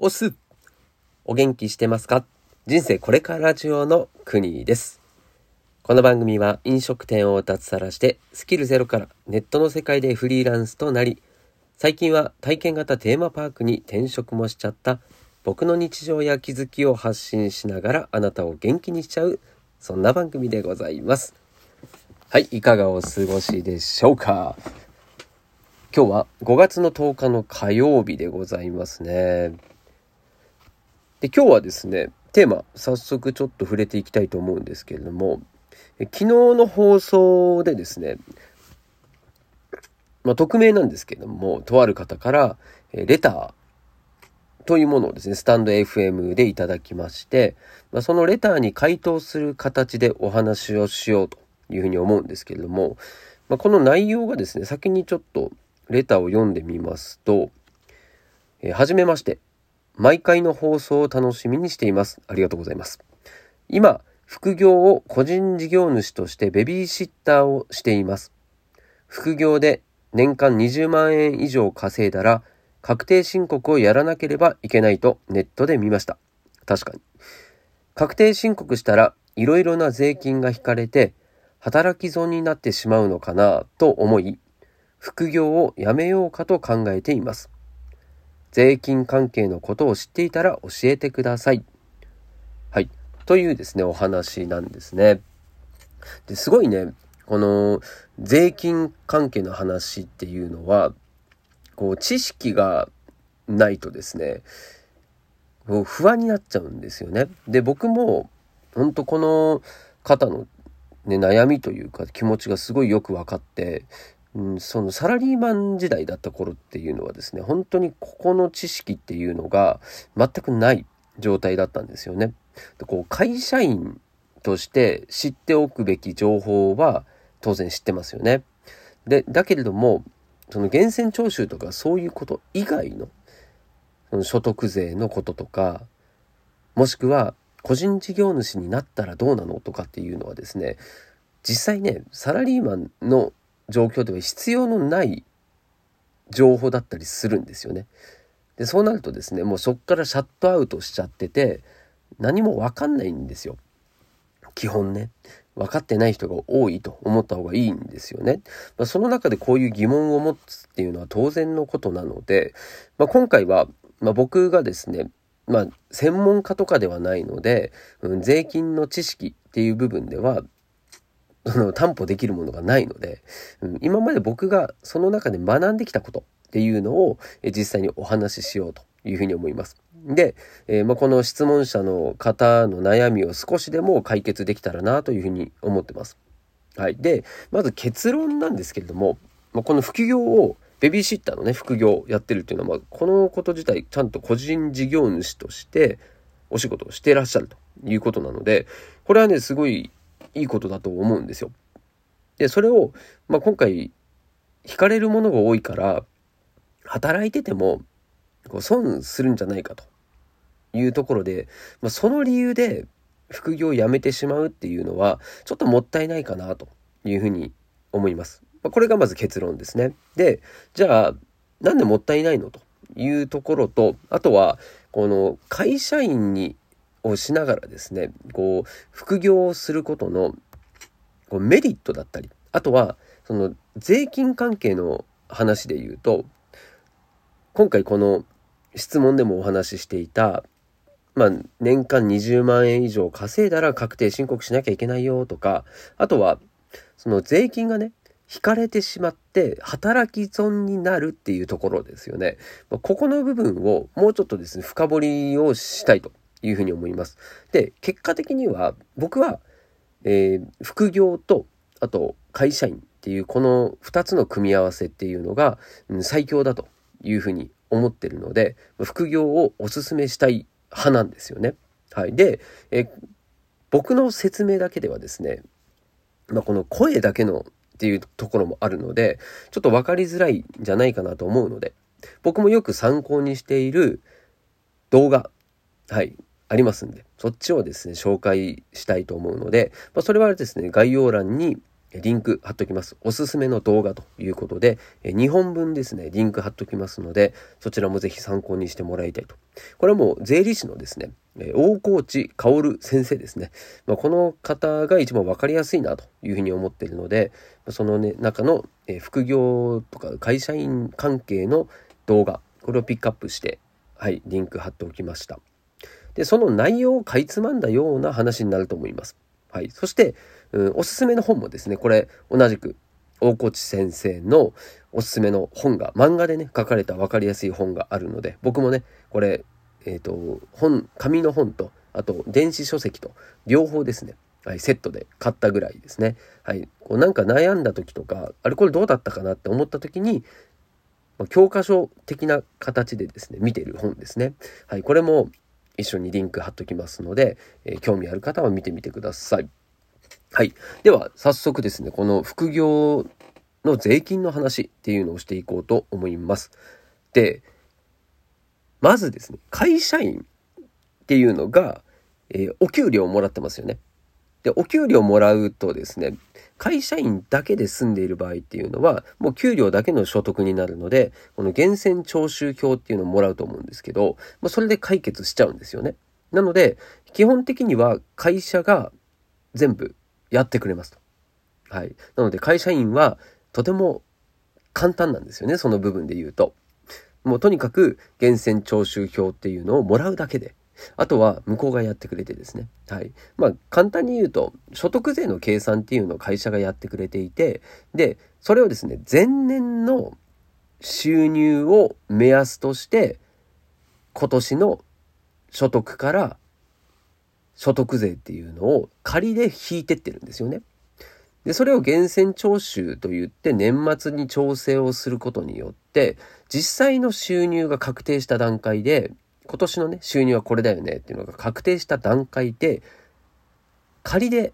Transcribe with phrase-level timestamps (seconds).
[0.00, 0.32] おす
[1.24, 2.24] お元気してますか？
[2.68, 5.00] 人生これからラジオの国です。
[5.82, 11.20] この番組は飲食店を脱サラしてスキルゼロからネットの世界でフリーランスとなり、
[11.78, 15.00] 最近は体験型テーマパークに転職もしちゃった
[15.42, 19.40] 僕の日常や気づきを発信しながらあなたを元気にしちゃう
[19.80, 21.34] そんな番組でございます。
[22.28, 24.54] はい、いかがお過ごしでしょうか？
[25.92, 29.56] 今日は5月の10日の火曜日でございますね。
[31.20, 35.40] で、今日はですね、テーマ、早速ちょっと触れていきたいと思うんですけれども、
[35.98, 38.18] 昨日の放送でですね、
[40.22, 42.56] まあ、匿名なんですけれども、とある方から、
[42.92, 47.56] レターというものをですね、スタンド FM でいただきまして、
[47.90, 51.38] まあ、そのレターに回答する形でお話をしようと
[51.70, 52.96] いうふうに思うんですけれども、
[53.48, 55.50] まあ、この内容がですね、先にちょっと
[55.88, 57.50] レターを読んでみますと、
[58.60, 59.38] えー、はじめまして。
[59.98, 62.20] 毎回の放送を楽しみにしています。
[62.28, 63.00] ありがとうございます。
[63.68, 68.32] 今、副業を個人事業主としてベビーシッターをしています。
[69.08, 69.82] 副業で
[70.12, 72.44] 年間20万円以上稼いだら
[72.80, 76.16] 確定申告をやらなければいけないとネットで見ました。
[76.64, 77.00] 確かに。
[77.94, 81.14] 確定申告したらいろいろな税金が引かれて
[81.58, 84.38] 働き損になってしまうのかなと思い
[84.98, 87.50] 副業をやめようかと考えています。
[88.52, 91.64] 税金関係のことを知っていたら教えてください。
[92.70, 92.88] はい。
[93.26, 95.20] というですね、お話なんですね。
[96.26, 96.92] ですごいね、
[97.26, 97.80] この
[98.18, 100.94] 税金関係の話っていうのは、
[101.76, 102.88] こう、知識が
[103.46, 104.42] ないとですね、
[105.84, 107.28] 不安になっちゃうんですよね。
[107.46, 108.30] で、僕も、
[108.74, 109.62] 本当この
[110.02, 110.46] 方の
[111.04, 113.84] ね、悩みというか気持ちがすごいよく分かって、
[114.34, 119.80] うん、そのサラリーマン時代だった頃っていうのはですね、本当にここの知識っていうのが
[120.16, 120.84] 全くない
[121.18, 122.34] 状態だったんですよね。
[122.78, 124.00] でこう会社員
[124.42, 127.04] として知っておくべき情報は
[127.40, 128.42] 当然知ってますよね。
[129.06, 130.04] で、だけれども、
[130.50, 133.08] その源泉徴収とかそういうこと以外の
[134.10, 135.82] その所得税のこととか、
[136.74, 140.76] もしくは個人事業主になったらどうなのとかっていうのはですね、
[141.42, 143.32] 実際ね、サラリーマンの
[143.68, 145.24] 状況では必要のない
[146.30, 147.86] 情報だったりするんですよね。
[148.56, 151.60] で、そうなるとですね、もうそっからシャットアウトしちゃってて、
[152.18, 153.56] 何もわかんないんですよ。
[154.54, 155.10] 基本ね。
[155.54, 158.42] 分かってない人が多いと思った方がいいんですよね。
[158.76, 162.54] まあ、その中でこういう疑問を持つっていうのは当然のことなので、
[162.96, 163.68] まあ、今回は、
[164.00, 165.10] まあ、僕がですね、
[165.46, 170.42] まあ、専門家とかではないので、うん、税金の知識っていう部分では、
[171.52, 173.22] その担保できるものがないので、
[173.60, 179.76] うん、今まで僕がその中で学んできたことっていうのを実際にお話ししようというふうに思います。
[180.06, 180.34] で、
[180.66, 186.16] えー、まあ、この質問者の方の悩みを少しでも解決できたらなというふうに思ってます。
[186.76, 186.96] はい。
[186.96, 189.18] で、まず結論なんですけれども、
[189.52, 195.98] まあ、この副業をベビーシッターのね、副業やってるっていうのは、まあ、このこと自体、ちゃんと個人事業主として
[196.50, 198.66] お仕事をしていらっしゃるということなので、
[199.04, 199.90] これはね、すごい
[200.38, 201.50] いいことだと思うんですよ。
[202.38, 202.92] で、それを、
[203.28, 203.90] まあ、今回、
[204.64, 206.04] 惹かれるものが多いから、
[206.84, 207.82] 働いてても、
[208.48, 209.84] こう損するんじゃないかと
[210.72, 211.48] いうところで、
[211.82, 212.86] まあ、その理由で
[213.30, 216.68] 副業をやめてしまうっていうのは、ちょっともったいないかなと
[217.04, 217.52] いうふうに
[217.92, 218.42] 思います。
[218.62, 219.94] まあ、これがまず結論ですね。
[220.16, 220.40] で、
[220.74, 221.14] じゃあ、
[221.60, 222.60] なんでもったいないのと
[222.96, 224.58] いうところと、あとは、
[224.92, 226.56] この会社員に
[227.02, 230.34] をしながらですね、こう、副業をすることの
[231.28, 236.24] こうメリットだったり、あとは、その税金関係の話で言うと、
[237.52, 238.24] 今回この
[238.74, 240.44] 質問でもお話ししていた、
[241.14, 245.64] まあ、年間20万円以上稼いだら確定申告しなきゃいけないよとか、
[245.96, 246.38] あとは、
[246.96, 247.92] その税金がね、
[248.32, 252.36] 引かれてしまって働き損になるっていうところですよね。
[252.70, 256.12] ここの部分をもうちょっとですね、深掘りをしたいと
[256.42, 257.18] いうふうに思います。
[257.52, 259.40] で、結果的には僕は、
[260.04, 261.46] えー、副業と、
[261.80, 265.58] あと会社員っていうこの2つの組み合わせっていうのが、
[265.88, 266.68] うん、最強だと
[267.02, 271.54] いうふうに思ってるので、副業をお勧めしたい派なんですよね。
[271.92, 272.14] はい。
[272.14, 272.40] で、
[272.70, 272.90] え
[273.70, 275.42] 僕の説明だけではですね、
[276.28, 279.18] まあ、この声だけのっていうところもあるので、
[279.50, 281.74] ちょっと分かりづらいんじゃないかなと思うので、
[282.22, 284.00] 僕もよく参考にしている
[284.90, 285.30] 動画、
[285.88, 286.16] はい、
[286.48, 291.58] ありますんで、そっちをですね、紹介したいと思うので、まあ、それはですね、概要欄に
[291.94, 292.96] リンク貼っときます。
[293.00, 299.36] おすすめの動画ということで、2本分ですね、リンク貼っときますので、そちらもぜひ参考にしてもらいたいと。
[299.78, 301.12] これはもう税理士のですね、
[301.54, 303.50] 大河内薫先生ですね。
[303.86, 307.32] まあ、この方が一番わかりやすいなというふうに思っているので、
[307.68, 308.66] そのね、中の
[309.00, 311.68] 副業とか会社員関係の
[312.06, 313.58] 動画、これをピックアップして、
[313.96, 315.40] はい、リンク貼っておきました。
[316.18, 319.16] で、その内容をかいつまんだような話になると思います。
[319.52, 319.70] はい。
[319.70, 320.16] そして、
[320.50, 322.74] うん、おすすめの本もですね、これ同じく
[323.20, 324.52] 大河内先生の
[324.90, 329.44] おすすめの本が、漫画でね、書かれた分かりやすい本があるので、僕もね、これ、
[329.86, 333.12] えっ、ー、と、本、紙の本と、あと電子書籍と、
[333.46, 336.16] 両方ですね、はい、セットで買ったぐらいですね。
[336.42, 336.68] はい。
[336.80, 340.24] こうなんか悩んだ時とか、あれこれどうだったかなって思った時に、
[341.28, 344.34] 教科書的な形でですね、見てる本ですね。
[344.66, 344.82] はい。
[344.82, 345.28] これも
[345.78, 349.48] 一緒にリンク貼っときますので、えー、興味ある方は見てみてください。
[350.32, 350.52] はい。
[350.82, 353.06] では、早速ですね、この副業
[353.64, 356.50] の税金の話っていうのをしていこうと思います。
[357.14, 357.42] で、
[358.80, 360.26] まずですね、会社員
[360.60, 360.64] っ
[361.06, 361.82] ていうのが、
[362.30, 363.78] えー、お給料をもらってますよね。
[364.48, 366.16] で、お給料もらうとですね、
[366.56, 375.96] 会社員だけで住んでいる場合っていうのは、もう給料だけの所得になるので、この源泉徴収票っていうのをもらうと思うんですけど、まあ、それで解決しちゃうんですよね。
[376.32, 376.78] なので、
[377.12, 378.90] 基本的には会社が
[379.54, 379.94] 全部
[380.30, 380.98] やってくれますと。
[381.68, 381.94] はい。
[382.16, 383.18] なので会社員は
[383.52, 384.02] とても
[384.72, 386.54] 簡単なんですよね、その部分で言うと。
[387.24, 390.54] もうとにかく源泉徴収票っていうのをもらうだけで、
[390.96, 392.68] あとは向こうがやってくれてですね。
[392.88, 393.12] はい。
[393.36, 397.60] まあ簡単に言うと、所得税の計算っていうのを会社がやってくれていて、
[397.94, 400.16] で、それをですね、前年の
[400.80, 403.18] 収入を目安として、
[404.12, 404.84] 今年の
[405.50, 406.36] 所得から
[407.56, 410.62] 所得税っていうのを仮で引いてってるんですよね。
[411.44, 416.16] で、それを源泉徴収と言って年末に調整をすることによって、
[416.48, 419.12] 実際の収入が確定した段階で、
[419.48, 422.82] 今年のね、収入はこれだよねっていうのが確定した段階で、
[424.02, 424.52] 仮で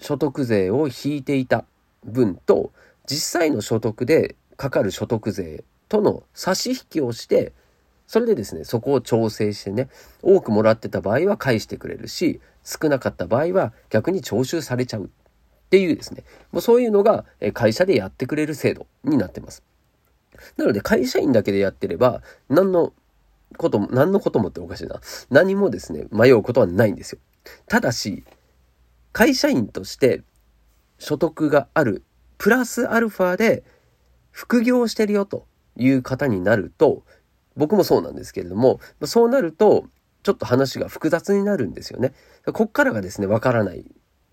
[0.00, 1.64] 所得税を引いていた
[2.04, 2.72] 分と、
[3.06, 7.52] 実際の所得でかかる所得税との差し引きをして、
[8.08, 9.88] それでですね、そこを調整してね、
[10.20, 15.08] 多くもらってた場合は返してくれるし、少なかった場合は逆に徴収されちゃうっ
[15.70, 19.62] ていうですね、もうそういうのが会社でやってくれる制度になってます。
[20.56, 22.92] なので会社員だけでやってれば、何の
[23.56, 25.00] こと、何のこともっておかしいな。
[25.30, 27.18] 何もですね、迷うことはないんですよ。
[27.66, 28.24] ただし、
[29.12, 30.22] 会社員として
[30.98, 32.04] 所得がある、
[32.38, 33.64] プラスアルファで
[34.30, 35.46] 副業してるよと
[35.76, 37.04] いう方になると、
[37.56, 39.86] 僕もそうなんですけれども、そうなると、
[40.22, 42.12] ちょっと話が複雑になるんですよね。
[42.52, 43.84] こっからがですね、わからない。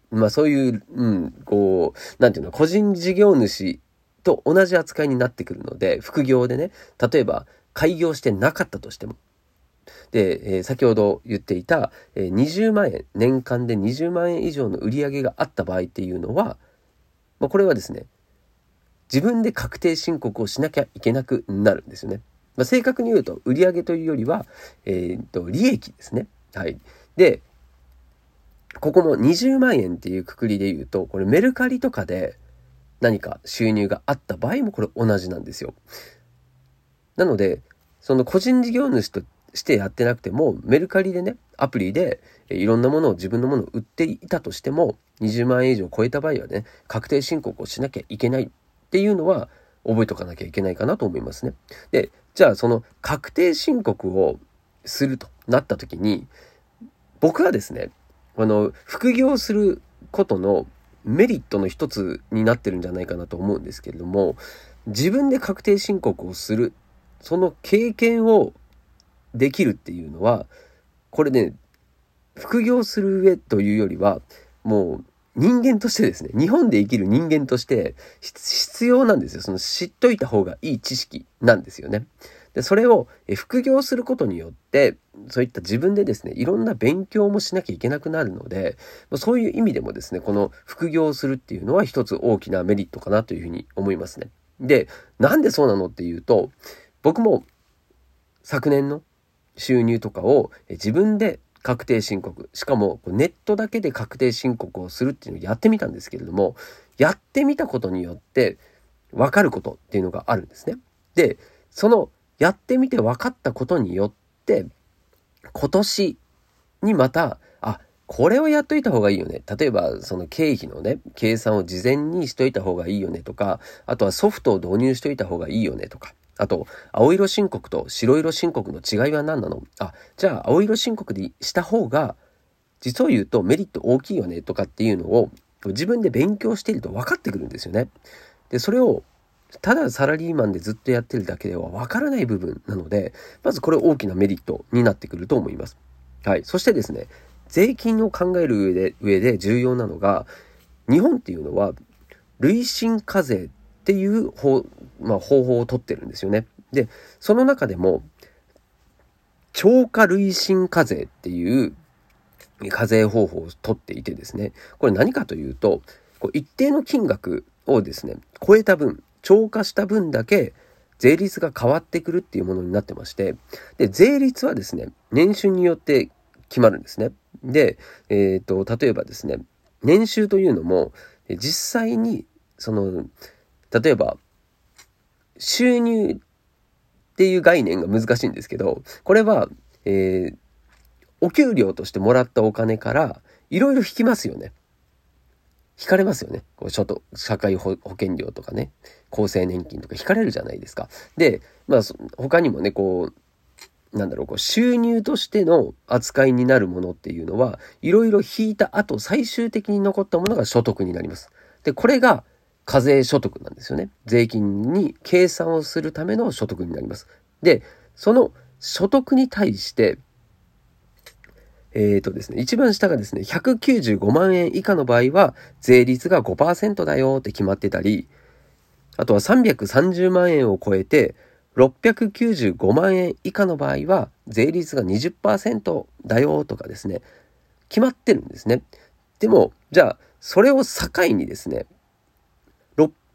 [0.10, 3.80] まあそういう、うん、こう、なんていうの、個人事業主
[4.24, 6.72] と同じ扱いになってくるので、副業でね、
[7.12, 9.16] 例えば開業してなかったとしても。
[10.12, 16.58] で、えー、先ほど言っていた、えー、20万円、年間で20万円以上の売り上げがあった場合っていうのは、
[17.40, 18.06] まあ、これはですね、
[19.12, 22.22] 自分で確定申告をしなきゃいけなくなるんですよね。
[22.56, 24.46] まあ、正確に言うと、売上というよりは、
[24.86, 26.28] えー、っと、利益ですね。
[26.54, 26.80] はい。
[27.16, 27.42] で、
[28.80, 32.38] ここも20万円っていうくくりで言うと、これメルカリとかで
[33.02, 35.74] 何か収入があった場合もこれ同じなんですよ。
[37.22, 37.62] なので、
[38.00, 39.22] その個人事業主と
[39.54, 42.20] してやってなくても、メルカリでね、アプリで
[42.50, 48.50] いろんなものを自分のものを売っていたとしても、20万円以上超えた場合はね、確定申告をしなきゃいけないっ
[48.90, 49.50] ていうのは
[49.86, 51.54] 覚えとかなきゃいけないかなと思いますね。
[51.92, 54.40] で、じゃあその確定申告を
[54.84, 56.26] するとなった時に、
[57.20, 57.92] 僕はですね、
[58.36, 59.80] あの、副業する
[60.10, 60.66] ことの
[61.06, 64.36] メリットの一つになってるんじゃないかなと思うんですけれども、
[64.88, 66.74] 自分で確定申告をする、
[67.22, 68.54] その経験を
[69.34, 70.46] できるっていうのは、
[71.10, 71.54] これね、
[72.36, 74.22] 副業する上というよりは、
[74.64, 79.42] もう人間としてですね、日本で生きる人間として必要なんですよ。
[79.42, 82.06] その知っといた方がいい知識なんですよね。
[82.54, 84.98] で、それを副業することによって、
[85.30, 88.78] そういった自分でですね、いろんな勉強もしなきゃいけなくなるので、
[89.16, 94.30] そういう意味でもですね、この副業するっていうのは一つ大きなメリットかなというふうに思いますね。
[94.60, 96.52] で、なんでそうなのっていうと、
[97.02, 97.44] 僕も
[98.44, 99.02] 昨年の
[99.56, 102.50] 収入とかを自分で確定申告。
[102.54, 106.56] しかも、ネットだけで確定申告をするっていうのをやってみたんですけれども、
[106.98, 108.58] やってみたことによって
[109.14, 110.78] 分かることっていうのがあるんですね。
[111.16, 111.38] で、
[111.70, 114.14] そのやってみて分かったことによっ
[114.46, 114.66] て、
[115.54, 116.18] 今年
[116.82, 119.44] にまた、あ、これをやっといた方がいいよね。
[119.58, 126.16] 例えば、その経費のね、計算を事前にしといた方がいいよねとか、あとはソフトを導入しといた方がいいよねとか。
[126.38, 129.64] あと、青色申告と白色申告の違いは何なの？
[129.80, 132.16] あ、じゃあ青色申告でした方が、
[132.80, 135.30] 実を言うとメリット大きいよねとかっていうのを
[135.66, 137.90] 自分で勉強していると分かってくるんですよね。
[138.50, 139.04] で、それを
[139.62, 145.78] ただサラリーマンでずっとやってるだけでは分からない部分なので、まずこれ大きなメリットになってくると思います。
[146.24, 146.44] はい。
[146.46, 147.08] そしてですね、
[147.50, 150.26] 税金を考える上で、上で重要なのが、
[150.90, 151.74] 日本っていうのは、
[152.40, 154.64] 累進課税っっていう方,、
[155.00, 156.46] まあ、方法をとってるんですよね。
[156.72, 156.88] で、
[157.20, 158.04] その中でも、
[159.54, 161.74] 超過累進課税っていう
[162.70, 165.82] 課税方法をとっていてですね、これ何かというと、
[166.20, 170.54] こう一定の金額をですね、超えた分、超過した分だけ
[171.00, 173.36] 税率が変わってくるっていうものになってまして、
[173.78, 176.10] で、税率はですね、年収によって
[176.48, 177.12] 決まるんですね。
[177.44, 177.78] で、
[178.10, 179.40] えっ、ー、と、例えばですね、
[179.84, 180.94] 年収というのも、
[181.28, 182.26] 実際に、
[182.58, 183.06] その、
[183.72, 184.18] 例えば、
[185.38, 186.18] 収入っ
[187.16, 189.48] ていう概念が難しいんですけど、これは、
[189.86, 190.36] えー、
[191.20, 194.52] お給料としてもらったお金からいろいろ引きますよね。
[195.80, 196.44] 引かれますよね。
[196.56, 198.72] こう所得、社会保険料とかね、
[199.12, 200.90] 厚生年金とか引かれるじゃないですか。
[201.18, 201.82] で、まあ、
[202.18, 203.12] 他にもね、こ
[203.94, 211.30] う、なんだろう、こう収入としての扱いになるものっていうのは、いろいろ引いた後、最終的に残ったものが所得になります。
[211.64, 212.24] で、これが
[212.66, 213.90] 課税所得なんですよね。
[214.06, 217.08] 税金に計算をするための所得になります。
[217.42, 217.64] で、
[217.96, 219.98] その所得に対して、
[221.74, 228.08] えっ、ー、とですね、一番下がですね、195万円以下の場合は、税率が5%だよって決まってたり、
[228.98, 231.16] あとは330万円を超えて、
[231.56, 237.02] 695万円以下の場合は、税率が20%だよとかですね、
[237.70, 238.62] 決まってるんですね。
[239.20, 241.66] でも、じゃあ、それを境にですね、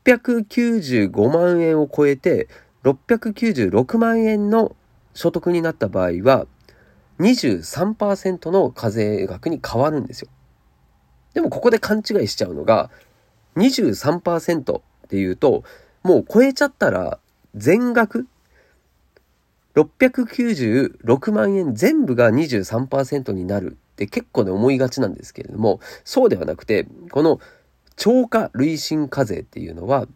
[0.07, 2.49] 695万円を超えて、
[2.85, 4.77] 696万円の
[5.15, 6.47] 所得になった場合は、
[7.19, 10.29] 23%の課税額に変わるんですよ。
[11.35, 12.91] でもここで勘違いしちゃうのが、
[13.57, 15.65] 23%っていうと、
[16.03, 17.19] もう超えちゃったら
[17.57, 18.27] 全額
[19.75, 27.41] 696万円全部が23%になるって結構ね思いがちなんですけれども、そうではなくて、この
[27.97, 30.07] 超過累進課税っていうのは、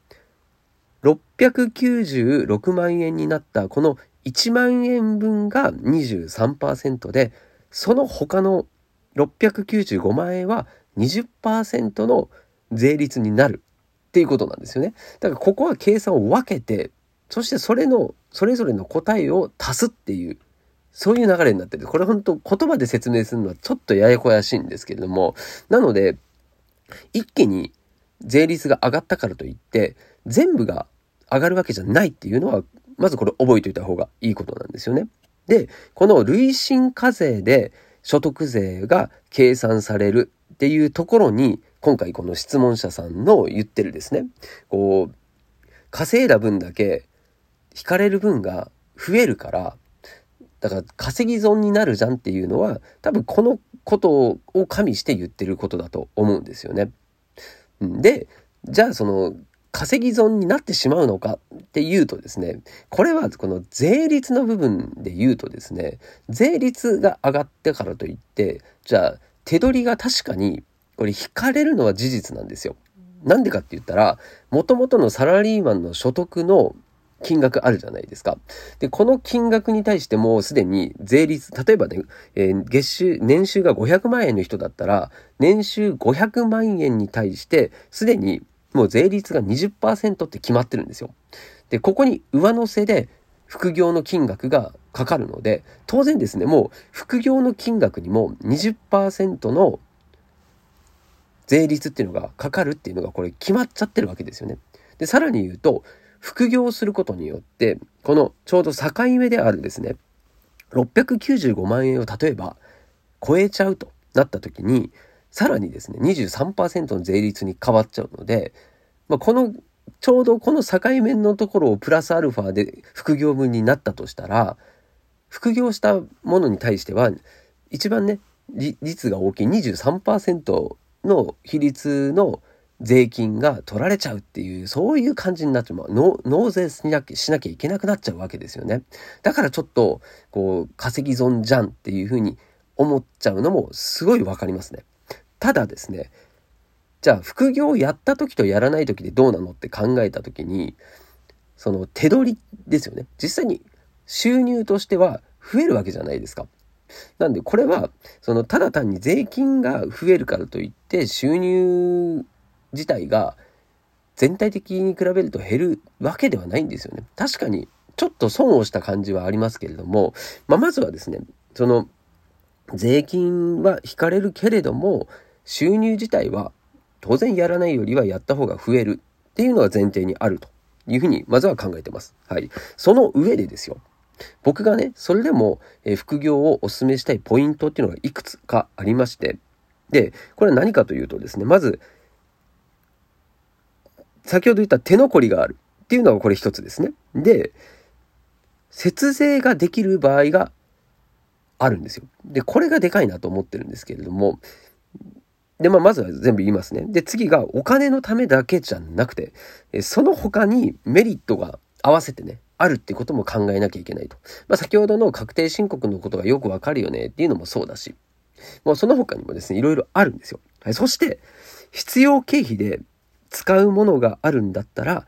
[1.03, 3.97] 696万円になったこの
[4.27, 7.33] 1万円分が23%で、
[7.71, 8.67] その他の
[9.17, 10.67] 695万円は
[10.99, 12.29] 20%の
[12.73, 13.63] 税率になる
[14.09, 14.95] っていうことなんですよね。
[15.21, 16.91] だからここは計算を分けて、
[17.31, 20.39] そしてそれの、それぞれの答えを足すっていう、
[20.93, 21.87] そういう流れになってる。
[21.87, 25.35] これ本当言葉で説明するのはちょっとややこやしいんですけれども、
[25.69, 26.19] なので、
[27.13, 27.73] 一気に
[28.21, 30.87] 税率が上がったからといって、全部が
[31.31, 32.63] 上がるわけじゃないっていうのは
[32.99, 35.09] まずこれ覚えておいた方がいいことなんですよね。
[35.47, 44.27] で、この累進課税で所得税が計算されるっていうところに、今回この質問者さんの言ってるですね、
[44.69, 45.15] こう、
[45.91, 47.09] 稼いだ分だけ
[47.75, 49.77] 引かれる分が増えるから、
[50.61, 56.91] だから稼ぎ損になるじゃんっていうのは、多分このことを加味して言ってることだと思うんですよね。
[57.81, 58.29] で、
[58.65, 59.35] じゃあその
[59.73, 65.99] 稼ぎ損になってしまうのかっていうとですね、これはこの税率の部分で言うとですね、
[66.29, 69.15] 税率が上がってからといって、じゃあ
[69.45, 70.63] 手取りが確かに
[70.97, 72.77] これ引かれるのは事実なんですよ。
[73.25, 74.19] なんでかって言ったら、
[74.51, 76.75] もともとのサラリーマンの所得の
[77.23, 78.39] 金額あるじゃないですか。
[78.79, 82.03] で、この金額に対してもうすでに税率、例えばね、
[82.35, 91.15] えー、月収、年収が500万円の人だったら、年収500万円に対して、すでにもう税率が20%って決まってるんですよ。
[91.71, 93.09] で、ここに上乗せで
[93.47, 99.81] 副業の金額がかかるので、当然ですね、もう副業の金額にも20%の
[101.47, 104.59] 税率っていうのがかかるっていうのがこれ決まっちゃってるわけですよね。
[104.99, 105.83] で、さらに言うと、
[106.21, 109.97] 副業することによって、このちょうど境目であるですね、
[110.71, 112.57] 695万円を例えば
[113.27, 114.93] 超えちゃうとなった時に、
[115.31, 118.53] さらにですね、23%の税率に変わっちゃうので、
[119.09, 119.55] まあ、この、
[120.01, 124.57] ちょうどこの境目のところをプラスアルファで副業分になったとしたら、
[125.29, 127.11] 副業したものに対しては、
[127.71, 128.19] 一番ね、
[128.83, 132.43] 率が大きい23%の比率の
[132.81, 135.87] 税金が取られちゃうっていう、そういう感じになっちゃう。
[136.25, 138.83] 納税しなきゃしなきゃいけなくなっちゃうわけですよね。
[139.23, 142.39] だからちょっと、こう、稼ぎ損じゃんっていうふうに
[142.77, 144.85] 思っちゃうのもすごいわかりますね。
[145.39, 146.11] ただですね、
[147.03, 150.75] じゃあ副業をやった時とやらない時でどうなのって考えた時に、
[151.57, 153.07] その手取りですよね。
[153.23, 153.63] 実際に
[154.07, 155.21] 収入としては
[155.53, 156.47] 増えるわけじゃないですか。
[157.19, 162.25] なんでこれは、そのただ単に税金が増えるからといって収入
[162.73, 163.37] 自体が
[164.17, 167.05] 全体的に比べると減るわけではないんですよね。
[167.17, 170.15] 確かにちょっと損をした感じはありますけれども、
[170.47, 171.21] まあ、まずはですね、
[171.55, 171.89] その
[172.75, 175.09] 税金は引かれるけれども、
[175.45, 176.53] 収入自体は
[177.01, 179.01] 当然やらないよりはやった方が増える
[179.31, 180.49] っていうのが前提にあると
[180.87, 182.15] いうふうにまずは考えてます。
[182.29, 182.51] はい。
[182.77, 183.79] その上でですよ。
[184.43, 185.61] 僕がね、それでも、
[185.97, 189.39] 副業をお勧めしたいポイントっていうのがいくつかありまして、
[189.91, 191.81] で、これは何かというとですね、まず、
[194.31, 196.93] 先ほど言った手残りがあるっていうのがこれ一つですね。
[197.17, 197.53] で、
[198.71, 200.53] 節税ができる場合が
[201.59, 202.05] あるんですよ。
[202.25, 204.39] で、これがでかいなと思ってるんですけれども、
[205.59, 206.87] で、まあ、まずは全部言いますね。
[206.87, 209.33] で、次がお金のためだけじゃなくて、
[209.83, 214.17] その他にメリットが合わせてね、あるってことも考えなきゃいけないと。
[214.47, 217.97] まあ、先ほどの確定申告のことがよくわかるよねっていうのもそうだし、
[218.65, 220.39] もうその他にもですね、いろいろあるんですよ。
[220.63, 221.19] はい、そして、
[221.73, 222.81] 必要経費で
[223.31, 225.07] 使うものがあるんだったら、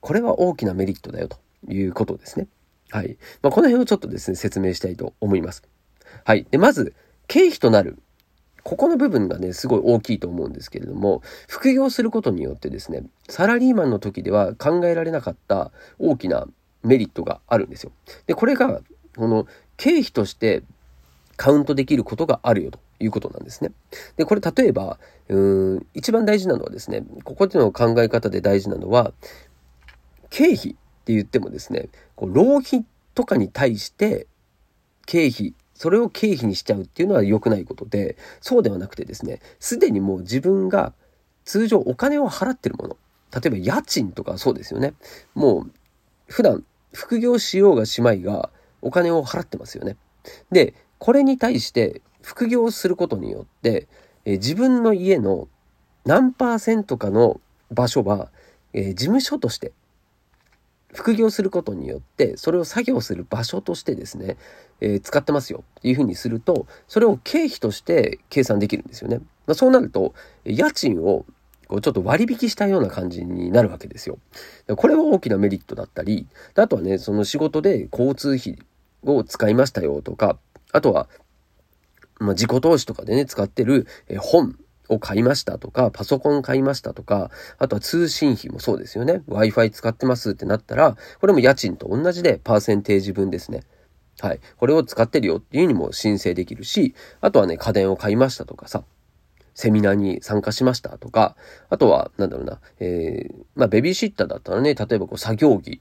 [0.00, 1.38] これは大きなメリットだよと
[1.68, 2.46] いうことですね。
[2.90, 3.16] はい。
[3.42, 5.62] まあ、この辺をちょっとですね、説明したいと思います。
[6.24, 6.46] はい。
[6.50, 6.94] で、まず、
[7.26, 7.98] 経費となる
[8.62, 16.46] ここの部分がね、すごい大きいと思うんですけれども、副業することによってですね、サラリーマンの時では考えられなかった大きな
[16.82, 17.92] メリットがあるんですよ。
[18.26, 18.80] で、これが、
[19.16, 20.62] この経費として
[21.36, 23.72] カウントできることがあるよということなんですね。
[24.16, 29.12] で、これ例えば、うん、一番大事なのはですね、ここでの考え方で大事なのは、
[30.30, 34.26] 経費って言ってもですね、こう浪費とかに対して
[35.06, 40.92] 経費それを経費にしちゃうっていうのは良くないことで、そうではなくてですね、すでにもう自分が
[41.44, 42.96] 通常お金を払ってるもの、
[43.34, 44.94] 例えば家賃とかそうですよね。
[45.34, 45.72] もう
[46.28, 49.96] 普段副業しようがしまいがお金を払ってますよね。
[50.52, 53.88] で、これに対して副業することによって、
[54.24, 55.48] え自分の家の
[56.04, 58.28] 何パーセントかの場所は、
[58.72, 59.72] え事務所として
[60.92, 64.36] 副業することによってそれを作業する場所としてですね、
[64.80, 69.18] えー、使ってますよっていうふうにするとそれを経費として計算できるんですよね。
[69.46, 71.24] まあ、そうなると家賃を
[71.68, 74.18] こうちょっと割引したような感じになるわけですよ。
[74.76, 78.58] これは大きなメリットだったりあとはねその仕事で交通費
[79.04, 80.38] を使いましたよとか
[80.72, 81.08] あとは、
[82.22, 84.56] まあ、自己投資とかでね使ってるえ本
[84.88, 89.22] を買いましたとか、パソコン買いましたとか、あとは通信費もそうですよね。
[89.28, 93.62] Wi-Fi 使ってますってなったら、これも家賃と同じでパーセンテージ分ですね。
[94.20, 94.40] はい。
[94.56, 98.84] これを使ってるよっていうにも申請できるし、あとはね、家電を買いましたとかさ、
[99.54, 101.36] セミナーに参加しましたとか、
[101.70, 105.80] あとは、なんだろうな、えー、まあ、ベビーシッターだったらね、例えばこう、作業着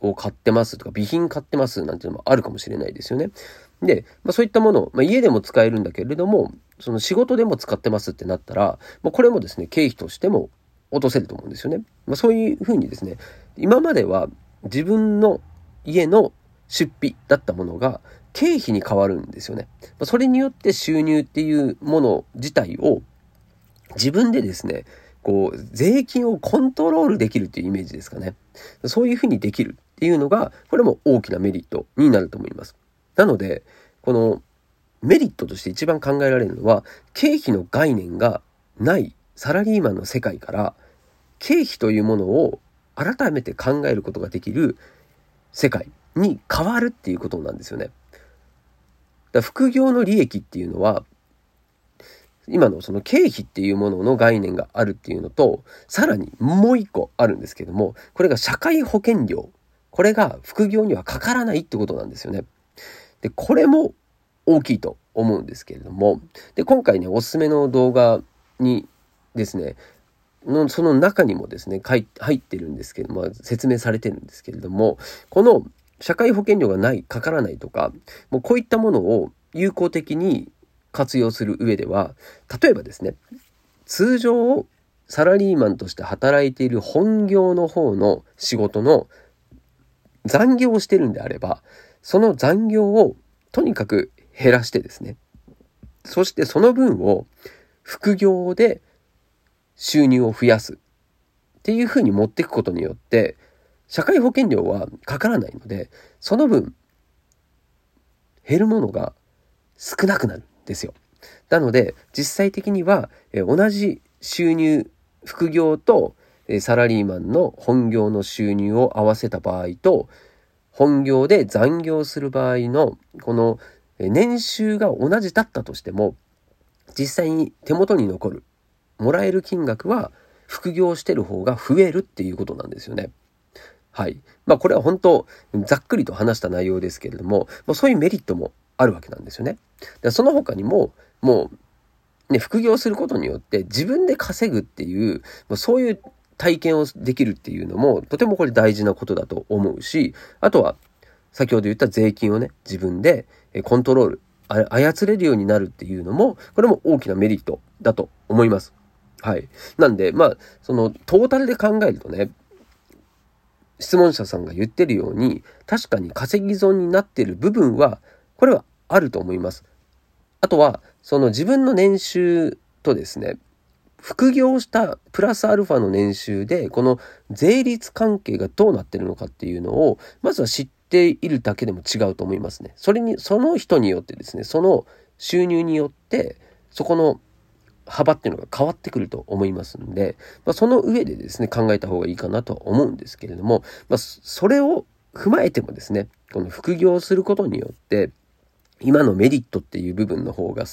[0.00, 3.30] を買ってますとか、備品買ってますなんていうのもあるかもしれないですよね。
[3.86, 10.50] で、まあ、そういったものを、まあ、家でも使えるんだけれども、その仕事でも使ってますってなったら、まあ、これもですね、経費としても
[10.90, 11.82] 落とせると思うんですよね。
[12.06, 13.16] まあ、そういうふうにですね、
[13.56, 14.28] 今までは
[14.64, 15.40] 自分の
[15.84, 16.32] 家の
[16.68, 18.00] 出費だったものが
[18.32, 19.68] 経費に変わるんですよね。
[19.82, 23.02] まあ、それによって収入っていうもの自体を
[23.96, 24.84] 自分でですね、
[25.22, 28.34] こう、税金をコントロールできるっていうイメージですかね。
[28.84, 32.76] そういうふうにできるっていうのが、これも大きなメリットになると思います。
[33.16, 33.62] なので、
[34.02, 34.42] この
[35.02, 38.40] メリットとして一番考えられるのは、経費の概念が
[38.78, 40.74] ないサラリーマンの世界から、
[41.38, 42.58] 経費というものを
[42.94, 44.76] 改めて考えることができる
[45.52, 47.90] 世界に変わるっていうことなんですよね。
[49.32, 51.04] だ副業の利益っていうのは、
[52.46, 59.50] 今のその経費っていうものの概念があるっていうのと、さらにもう一個あるんですけども、これが社会保険料。
[59.90, 62.44] これが副業にはかからないってことなんですよね。
[63.24, 63.94] で、これも
[64.44, 66.20] 大きいと思うんですけれども、
[66.56, 68.20] で、今回ね、おすすめの動画
[68.60, 68.86] に
[69.34, 69.76] ですね、
[70.44, 74.98] のその中にもですね、入ってるんですけども、説明されてるんですけれども、
[75.30, 75.64] この
[76.00, 77.94] 社会保険料がない、かからないとか、
[78.30, 80.52] もうこういったものを有効的に
[80.92, 82.14] 活用する上では、
[82.62, 83.14] 例えばですね、
[83.86, 84.66] 通常
[85.08, 89.08] サラリーマンとして働いている本業の方の仕事の
[90.26, 91.62] 残業をしてるんであれば、
[92.04, 93.16] その残業を
[93.50, 95.16] とにかく減らしてですね。
[96.04, 97.26] そしてその分を
[97.82, 98.82] 副業で
[99.74, 100.76] 収入を増やすっ
[101.62, 103.36] ていうふうに持っていくことによって、
[103.88, 105.90] 社会保険料はかからないので、
[106.20, 106.74] その分
[108.46, 109.14] 減るものが
[109.76, 110.92] 少なくなるっですよ。
[111.48, 114.90] なので、実際的には、え同じ収入、
[115.24, 116.16] 副業と、
[116.48, 120.08] えサラリーマンの本業の収入を合わせた場合と、
[120.74, 123.58] 本業で残業する場合の、この
[123.98, 126.16] 年収が同じだったとしても、
[126.98, 128.42] 実際に手元に残る、
[128.98, 130.10] もらえる金額は、
[130.48, 133.10] 副業してる方が増えるっていうことなんですよね。
[133.92, 134.20] はい。
[134.46, 135.26] まあこれは本当、
[135.64, 139.58] ざっくりと話した内容ですけれども、まあ、そういうメリットもあるわけなんですよね。
[140.02, 141.50] でその他にも、も
[142.28, 146.00] う、ね、副業することによって自分で稼ぐっていう、まあ、そういう
[146.36, 150.76] 体験をできるっていうのも、とてもこれ大事なことだと思うし、あとは、
[151.32, 153.26] 先ほど言った税金をね、自分で
[153.64, 158.72] コントロール、操れるようになるっていうのも、これも大きなメリットだと思います。
[159.20, 159.48] はい。
[159.78, 162.30] なんで、まあ、その、トータルで考えるとね、
[163.80, 168.00] 質問者さんが言ってるように、確かに稼ぎ損になってる部分は、
[168.36, 169.64] これはあると思います。
[170.40, 173.38] あとは、その自分の年収とですね、
[174.04, 176.98] 副業したプラスアルファの年収で、この
[177.30, 182.74] 税率関係がどうなってるのかっていうのを、まずは知っているだけでも違うと思いますね。
[182.76, 184.84] それに、その人によってですね、その
[185.16, 186.36] 収入によって、
[186.70, 187.18] そこの
[187.86, 198.10] 幅っていうのが変わってくると思いますんで、まあ、その上でですね、考えた方がいいかなとは思うんですけれども、まあ、それを踏まえてもですね、この副業をすることによって、
[198.80, 200.64] 今のメリットっていう部分の方が、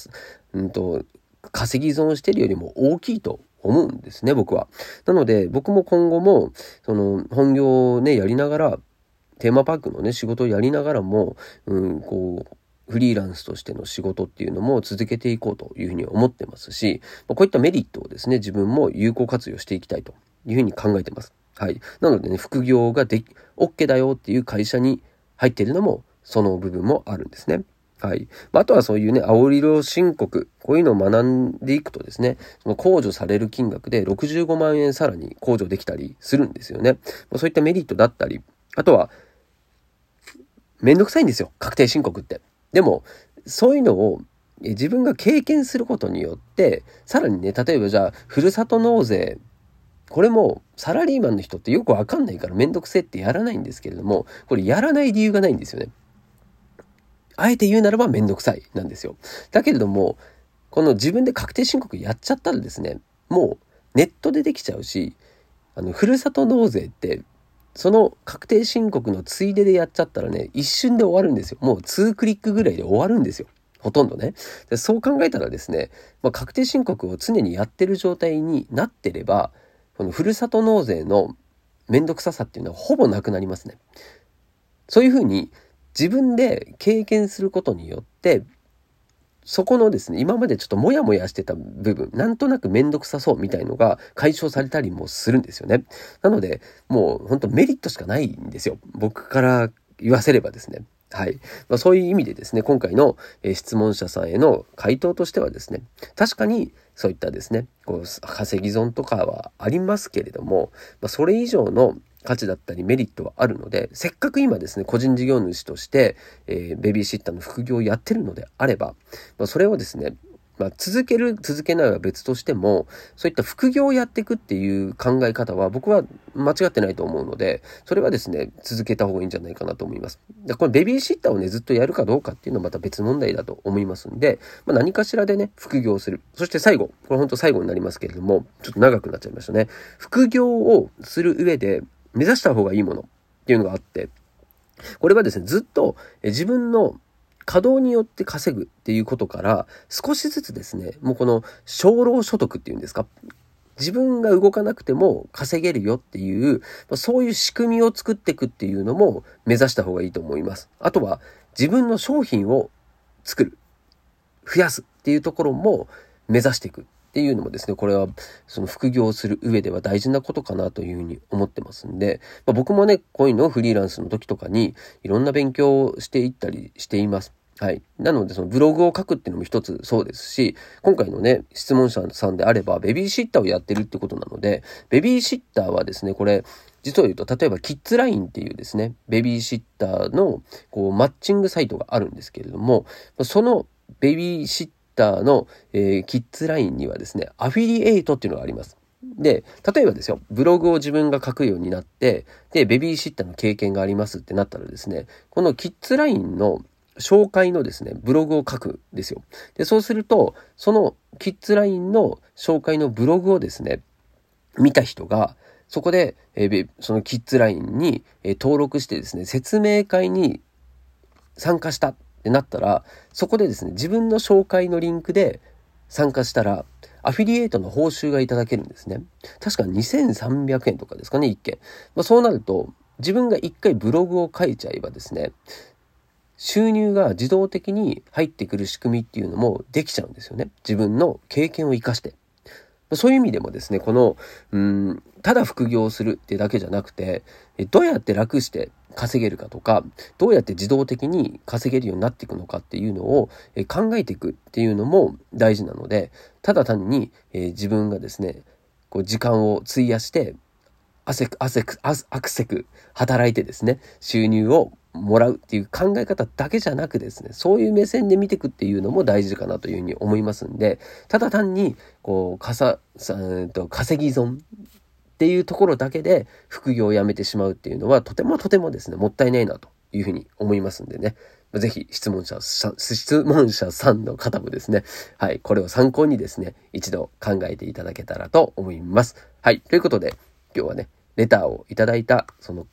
[0.52, 1.02] うんと、
[1.50, 4.68] 稼ぎ損してるよりも大きいと思うんですね、僕は。
[5.06, 6.52] なので、僕も今後も、
[6.84, 8.78] その、本業をね、やりながら、
[9.38, 12.56] テーマパークのね、仕事をやりながらも、うん、こう、
[12.92, 20.14] フリーランスとしての仕事っていうのも続けていこうというふうに思ってますし、こういったメリットをですね、自分も有効活用していきたいと
[20.46, 21.32] いうふうに考えてます。
[21.56, 21.80] はい。
[22.00, 25.02] なのでね、副業ができ、OK だよっていう会社に
[25.36, 27.62] 入っているのも、その部分もあるんですね。
[28.02, 28.26] はい。
[28.50, 36.98] あとはそういうね、青色申告、こういうのを学んでいくとですね、その控除される金額で65万円さらに控除できたりするんですよね。
[37.36, 38.40] そういったメリットだったり、
[38.74, 39.08] あとは、
[40.80, 42.40] めんどくさいんですよ、確定申告って。
[42.72, 43.04] でも、
[43.46, 44.20] そういうのを
[44.62, 49.38] 自分が経験することによって、さらにね、例えばじゃあ、ふるさと納税、
[50.10, 55.90] これもサラリーマンの人ってよくわかんないからめんどくせえってやらないんですけれども、これやらない理由がないんですよね。
[57.36, 59.16] あえて言うならばめんどくさいなんですよ。
[59.50, 60.16] だけれども、
[60.70, 65.14] この自分で確定申告やっちゃったらですね、もうネットでできちゃうし、
[65.74, 67.22] あの、ふるさと納税って、
[67.74, 71.58] その確定申告のついででやっちゃったらね、一瞬で終わるんですよ。
[71.60, 73.48] もう2クリックぐらいで終わるんですよ。
[73.78, 74.34] ほとんどね。
[74.70, 75.90] でそう考えたらですね、
[76.22, 79.50] まあ、確定申告を常にやってる状態になってれば、
[79.96, 81.36] このふるさと納税の
[81.88, 83.78] めんどくささっていうのはほぼなくなりますね。
[84.88, 85.50] そういうふうに
[85.98, 88.42] 自分で経験することによって、
[89.44, 95.84] そこのですね、今までちょっとモヤモヤしてた部分、なんとなくめんどくさそうみたいのが解消されたりもするんですよね。
[96.22, 98.78] なので、もう本当メリットしかないんですよ。
[98.92, 100.84] 僕から言わせればですね。
[101.10, 101.40] はい。
[101.68, 103.16] まあ、そういう意味でですね、今回の、
[103.54, 105.82] 質問者さんへの回答としてはですね、
[106.14, 118.94] 確かにそういったですね、こう、稼ぎ損とかはありますけれども、まあ、それ以上の価値だったりメリットはあるので、せっかく今ですね、個人事業主として、えー、ベビーシッターの副業をやってるのであれば、
[119.38, 120.14] まあ、それをですね、
[120.58, 126.04] まあ、続ける、続けないは別としても、そういった副業をやっていくっていう考え方は僕は
[126.34, 130.20] 間違ってないと思うので、それはですね、続けた方がいいんじゃないかなと思います。
[130.46, 136.20] でこのベビーシッターをね、ずっとやるかどうかっていうのはまた別問題だと思いますんで、まあ、何かしらでね、副業をする。
[136.34, 139.68] そして最後、これ本当最後になりますけれども、ちょっと長くなっちゃいましたね。
[139.98, 141.82] 副業をする上で、
[142.14, 143.04] 目指した方がいいものっ
[143.46, 144.08] ていうのがあって、
[144.98, 147.00] これはですね、ずっと自分の
[147.44, 153.06] 稼働によって稼ぐっていうことから、少しずつですね、もうこの少労所得っていうんですか、
[153.78, 156.62] 自分が動かなくても稼げるよっていう、
[156.94, 160.68] そういう仕組みを作っていくっていうのも目指した方がいいと思います。
[160.78, 161.20] あとは
[161.58, 162.70] 自分の商品を
[163.24, 163.58] 作る、
[164.46, 165.88] 増やすっていうところも
[166.28, 168.08] 目指していくっていうのもですね、これは
[168.46, 177.34] その副業をする上では大事なことかなというふうに思ってますんで、まあ、僕もね、こういうのをフリーランスの時とかにいろんな勉強をしていったりしています。
[177.58, 177.82] はい。
[177.98, 186.44] なので、そのブログを書くっていうのも一つそうですし、今回のね、質問者さんであれば、ベビーシッターをやってるってことなので、ベビーシッターはですね、これ、
[186.82, 192.86] 実を言うと、例えば、キッズラインっていうですね、ベビーシッターの、こう、マッチングサイトがあるんですけれども、
[193.22, 193.66] その
[194.00, 198.76] ベビーシッターの、えー、キッズラインにはですね、アフィリエイトっていうのがあります。
[199.02, 206.64] で、例えばですよ、ブログを自分が書くようになって、で、ベビーシッターの経験がありますってなったらですね、このキッズラインの
[206.98, 209.22] 紹介のですね、ブログを書くんですよ。
[209.54, 213.82] で、そうすると、そのキッズラインの紹介のブログをですね、
[214.58, 215.36] 見た人が、
[215.68, 220.40] そこで、えー、そのキッズラインに、えー、登録してですね、説明会に
[221.36, 225.40] 参加したってなったら、そこでですね、自分の紹介のリンクで
[225.88, 226.64] 参加したら、
[227.02, 229.02] アフィリエイトの報酬がいただけるんですね。
[229.40, 231.58] 確か2300円とかですかね、1件。
[231.96, 235.32] まあ、そうなると、自分が1回ブログを書いちゃえばですね、
[236.36, 240.50] 収入が自動的に入ってくる仕組みっていうのもできちゃうんですよね。
[240.64, 242.14] 自分の経験を活かして。
[242.94, 244.16] そういう意味でもですね、この、
[244.52, 247.22] うん、ただ副業するってだけじゃなくて、
[247.70, 249.84] どうやって楽して稼げるかとか、
[250.18, 253.28] どうやって自動的に稼げるようになっていくのかっていうのを
[253.68, 256.10] 考えていくっていうのも大事なので、
[256.42, 258.42] ただ単に、自分がですね、
[258.88, 260.34] こう時間を費やして、
[261.04, 270.78] 汗く、汗く、あくせく働いてですね、収入をもらうっていう考え方だけじゃなくですね、そういう目線で見ていくっていうのも大事かなというふうに思いますんで、
[271.08, 273.16] ただ単に、こう、かさ、さ
[273.52, 274.42] と稼ぎ損
[275.22, 281.14] っていうところだけで副業をやめてしまうっていうのはとてもとてもですね、もったいないなというふうに思いますんでね。
[281.54, 284.82] ぜひ質問者、質問者さんの方もですね、
[285.18, 289.14] はい、これを参考にですね、一度考えていただけたらと思います。
[289.42, 290.16] はい、ということで、
[290.56, 292.66] 今日はね、レターをいただいた、その、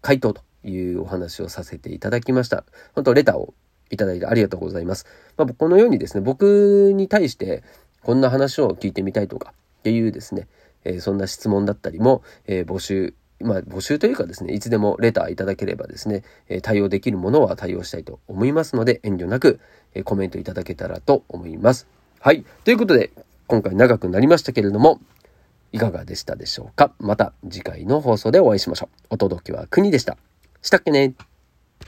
[0.00, 2.64] 回答というお話をさせていただきました。
[2.94, 3.54] 本当レターを
[3.90, 5.04] いただいてありがとうございます。
[5.36, 7.64] まあ、このようにですね、僕に対して
[8.02, 10.46] こんな話を聞いてみたいとかっていうですね、
[10.88, 19.60] え、そんな質問だったりも、え、募集、まあ、募集というかですね、いつでもレターいただければですね、え対応できるものは対応したいと思いますので、遠慮なく、
[19.94, 21.86] えコメントいただけたらと思います。
[22.20, 22.44] はい。
[22.64, 23.10] ということで、
[23.46, 25.00] 今回長くなりましたけれども、
[25.70, 26.92] いかがでしたでしょうか？
[26.98, 29.06] また次回の放送でお会いしましょう。
[29.10, 30.16] お届けは国でした。
[30.62, 31.14] したっけね